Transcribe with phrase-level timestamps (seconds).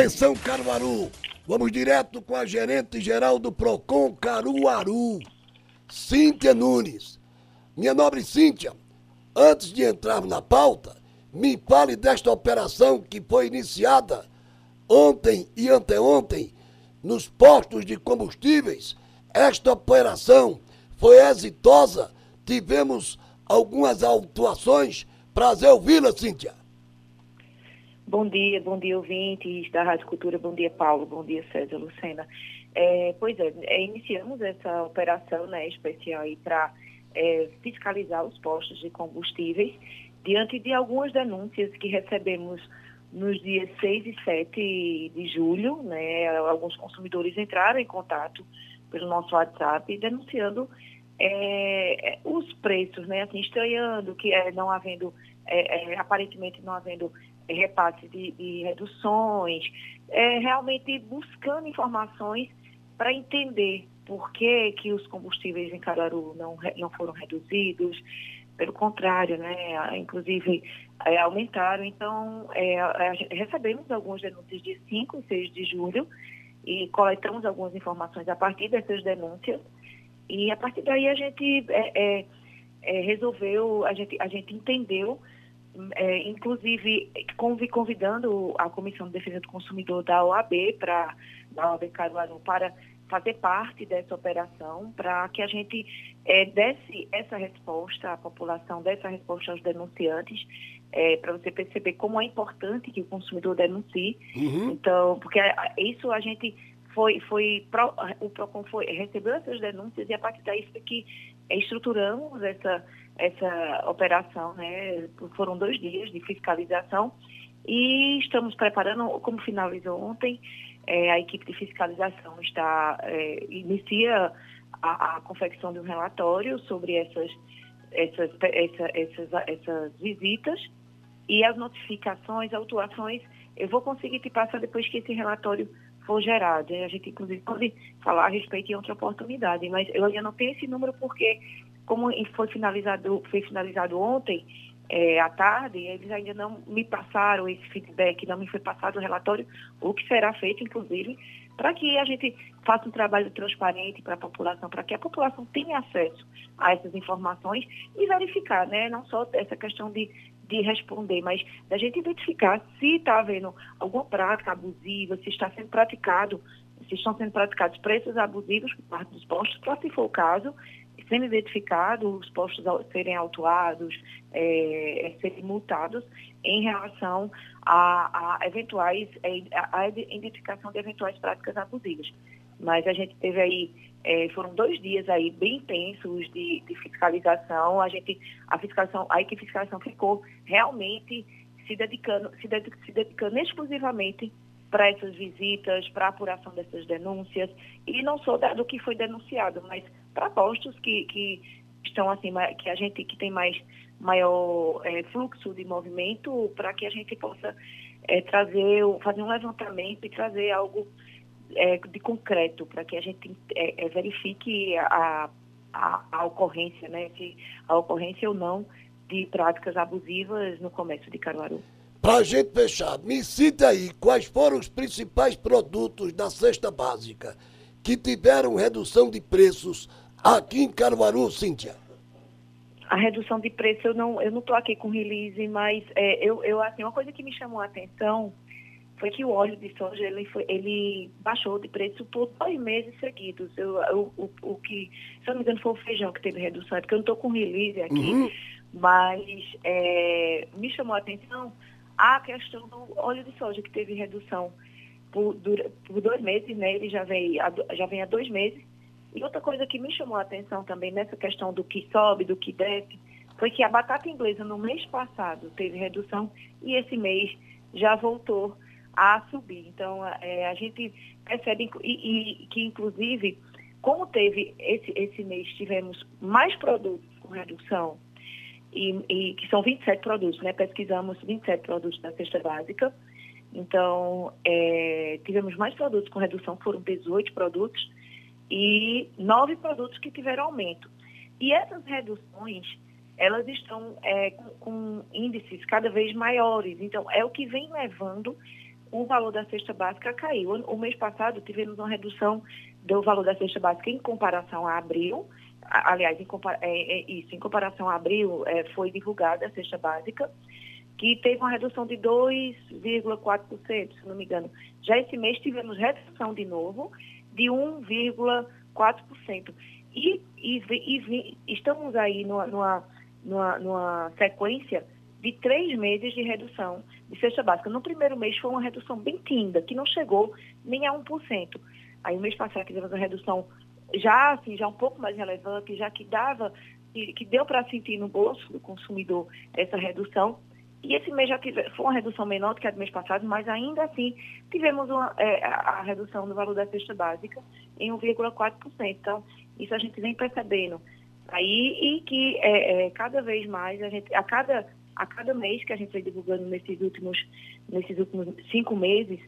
[0.00, 1.10] Atenção, Caruaru!
[1.46, 5.18] Vamos direto com a gerente geral do PROCON Caruaru,
[5.90, 7.20] Cíntia Nunes.
[7.76, 8.72] Minha nobre Cíntia,
[9.36, 10.96] antes de entrarmos na pauta,
[11.30, 14.24] me fale desta operação que foi iniciada
[14.88, 16.54] ontem e anteontem
[17.02, 18.96] nos postos de combustíveis.
[19.34, 20.60] Esta operação
[20.96, 22.10] foi exitosa,
[22.46, 25.06] tivemos algumas autuações.
[25.34, 26.59] Prazer ouvi-la, Cíntia.
[28.10, 32.26] Bom dia, bom dia ouvintes da Rádio Cultura, bom dia Paulo, bom dia César, Lucena.
[32.74, 36.74] É, pois é, é, iniciamos essa operação né, especial para
[37.14, 39.72] é, fiscalizar os postos de combustíveis
[40.24, 42.60] diante de algumas denúncias que recebemos
[43.12, 48.44] nos dias 6 e 7 de julho, né, alguns consumidores entraram em contato
[48.90, 50.68] pelo nosso WhatsApp denunciando
[51.20, 55.14] é, os preços, né, assim, estranhando que é, não havendo,
[55.46, 57.12] é, é aparentemente não havendo
[57.52, 59.64] repasse de, de reduções,
[60.08, 62.48] é, realmente buscando informações
[62.96, 68.02] para entender por que, que os combustíveis em Caruaru não, não foram reduzidos,
[68.56, 70.62] pelo contrário, né, inclusive
[71.06, 71.84] é, aumentaram.
[71.84, 72.76] Então, é,
[73.30, 76.06] recebemos algumas denúncias de 5 e 6 de julho
[76.64, 79.60] e coletamos algumas informações a partir dessas denúncias.
[80.28, 82.26] E a partir daí a gente é, é,
[82.82, 85.18] é resolveu, a gente, a gente entendeu
[85.94, 87.10] é, inclusive
[87.70, 91.14] convidando a Comissão de Defesa do Consumidor da OAB para
[91.52, 92.72] da OAB Caruaru para
[93.08, 95.84] fazer parte dessa operação, para que a gente
[96.24, 100.46] é, desse essa resposta à população, desse essa resposta aos denunciantes,
[100.92, 104.16] é, para você perceber como é importante que o consumidor denuncie.
[104.36, 104.70] Uhum.
[104.70, 105.40] Então, porque
[105.76, 106.54] isso a gente
[106.94, 107.66] foi, foi
[108.20, 111.06] o PROCON foi, recebeu essas denúncias e a partir daí foi que
[111.50, 112.84] estruturamos essa
[113.18, 115.08] essa operação, né?
[115.36, 117.12] Foram dois dias de fiscalização
[117.66, 120.40] e estamos preparando, como finalizou ontem,
[120.86, 124.32] é, a equipe de fiscalização está é, inicia
[124.80, 127.30] a, a, confecção de um relatório sobre essas
[127.92, 130.58] essas, essa, essas essas visitas
[131.28, 133.22] e as notificações, autuações.
[133.56, 135.68] Eu vou conseguir te passar depois que esse relatório
[136.10, 136.74] for gerado.
[136.74, 137.72] A gente, inclusive, pode
[138.02, 141.38] falar a respeito em outra oportunidade, mas eu ainda não tenho esse número porque
[141.86, 144.44] como foi finalizado, foi finalizado ontem
[144.88, 149.00] é, à tarde, eles ainda não me passaram esse feedback, não me foi passado o
[149.00, 149.46] relatório,
[149.80, 151.16] o que será feito, inclusive,
[151.56, 152.34] para que a gente
[152.64, 156.26] faça um trabalho transparente para a população, para que a população tenha acesso
[156.58, 157.64] a essas informações
[157.96, 160.10] e verificar, né, não só essa questão de,
[160.50, 165.68] de responder, mas da gente identificar se está havendo alguma prática abusiva, se está sendo
[165.68, 166.42] praticado,
[166.88, 170.52] se estão sendo praticados preços abusivos por parte dos postos, para se for o caso,
[171.08, 173.94] sendo identificado, os postos serem autuados,
[174.32, 176.04] é, serem multados
[176.44, 177.30] em relação
[177.62, 182.12] a, a eventuais, é, a, a, identificação de eventuais práticas abusivas.
[182.58, 183.70] Mas a gente teve aí,
[184.02, 188.18] é, foram dois dias aí bem intensos de, de, fiscalização, a gente,
[188.48, 191.24] a fiscalização, a equipe de fiscalização ficou realmente
[191.66, 194.32] se dedicando, se dedicando, se dedicando exclusivamente
[194.70, 197.50] para essas visitas, para apuração dessas denúncias,
[197.86, 199.84] e não só do que foi denunciado, mas
[200.14, 201.42] para postos que, que
[201.84, 203.60] estão assim, que a gente que tem mais
[204.00, 207.54] maior é, fluxo de movimento, para que a gente possa
[208.08, 210.86] é, trazer, fazer um levantamento e trazer algo
[211.56, 215.30] é, de concreto, para que a gente é, é, verifique a,
[215.72, 217.36] a, a ocorrência, né, se
[217.68, 218.66] a ocorrência ou não
[219.08, 221.62] de práticas abusivas no comércio de Caruaru.
[222.00, 227.36] Para a gente fechar, me cita aí quais foram os principais produtos da cesta básica
[227.82, 229.88] que tiveram redução de preços
[230.22, 231.74] aqui em Caruaru, Cíntia.
[232.88, 236.42] A redução de preço, eu não eu não estou aqui com release, mas é, eu,
[236.42, 238.32] eu, assim, uma coisa que me chamou a atenção
[239.00, 242.94] foi que o óleo de soja ele, foi, ele baixou de preço por dois meses
[243.00, 243.50] seguidos.
[243.56, 244.90] Eu, eu, o, o que,
[245.24, 247.02] se eu não me engano, foi o feijão que teve redução, é porque eu não
[247.02, 248.30] estou com release aqui, uhum.
[248.74, 249.22] mas
[249.64, 251.50] é, me chamou a atenção
[251.96, 254.52] a questão do óleo de soja, que teve redução
[255.10, 255.34] por,
[255.86, 256.74] por dois meses, né?
[256.74, 257.38] Ele já vem,
[257.72, 258.62] já vem há dois meses.
[259.14, 262.36] E outra coisa que me chamou a atenção também nessa questão do que sobe, do
[262.36, 262.98] que desce,
[263.38, 266.30] foi que a batata inglesa no mês passado teve redução
[266.62, 267.30] e esse mês
[267.74, 268.56] já voltou
[268.96, 269.66] a subir.
[269.68, 270.92] Então, é, a gente
[271.24, 273.38] percebe e, e, que, inclusive,
[273.80, 277.98] como teve esse, esse mês, tivemos mais produtos com redução
[278.72, 280.52] e, e, que são 27 produtos, né?
[280.52, 282.94] Pesquisamos 27 produtos da cesta básica.
[283.52, 287.90] Então, é, tivemos mais produtos com redução, foram 18 produtos,
[288.50, 290.90] e nove produtos que tiveram aumento.
[291.40, 292.66] E essas reduções,
[293.16, 296.78] elas estão é, com, com, índices cada vez maiores.
[296.80, 298.36] Então, é o que vem levando
[298.92, 300.50] o valor da cesta básica caiu.
[300.50, 302.42] O mês passado tivemos uma redução
[302.82, 305.26] do valor da cesta básica em comparação a abril.
[305.62, 306.26] Aliás, em,
[306.60, 310.30] é, é, isso, em comparação a abril, é, foi divulgada a cesta básica,
[310.98, 314.50] que teve uma redução de 2,4%, se não me engano.
[314.82, 316.90] Já esse mês tivemos redução de novo
[317.32, 319.54] de 1,4%.
[319.94, 322.84] E, e, e, estamos aí numa, numa,
[323.24, 324.84] numa, numa sequência
[325.20, 327.68] de três meses de redução de cesta básica.
[327.68, 330.34] No primeiro mês foi uma redução bem tímida, que não chegou
[330.64, 331.60] nem a 1%.
[332.02, 333.46] Aí o mês passado tivemos uma redução
[333.94, 336.52] já assim, já um pouco mais relevante, já que dava,
[336.92, 339.26] que deu para sentir no bolso do consumidor
[339.56, 340.38] essa redução.
[340.82, 343.26] E esse mês já tive, foi uma redução menor do que a do mês passado,
[343.26, 344.14] mas ainda assim
[344.50, 347.42] tivemos uma, é, a redução do valor da cesta básica
[347.78, 348.54] em 1,4%.
[348.80, 349.22] Então,
[349.58, 350.80] isso a gente vem percebendo.
[351.28, 355.64] Aí, e que é, é, cada vez mais, a gente, a cada a cada mês
[355.64, 357.18] que a gente vem divulgando nesses últimos,
[357.68, 359.20] nesses últimos cinco meses,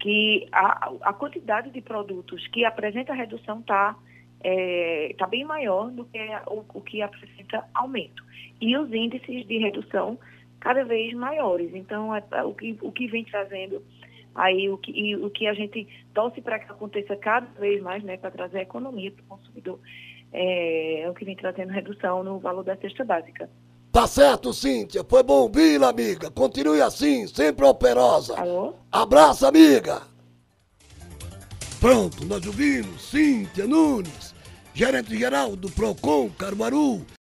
[0.00, 3.96] que a, a quantidade de produtos que apresenta redução está
[4.40, 8.22] é, tá bem maior do que o, o, que apresenta aumento.
[8.60, 10.18] E os índices de redução
[10.60, 11.74] cada vez maiores.
[11.74, 13.82] Então, é, é o, que, o que vem trazendo
[14.34, 18.02] aí, o que, e, o que a gente torce para que aconteça cada vez mais,
[18.04, 19.78] né, para trazer economia para o consumidor,
[20.32, 23.48] é, é o que vem trazendo redução no valor da cesta básica.
[23.90, 25.04] Tá certo, Cíntia.
[25.08, 26.30] Foi bom ouvir, amiga.
[26.30, 28.38] Continue assim, sempre operosa.
[28.38, 28.74] Alô?
[28.92, 30.02] Abraço, amiga.
[31.80, 34.34] Pronto, nós ouvimos Cíntia Nunes,
[34.74, 37.06] gerente geral do Procon Caruaru.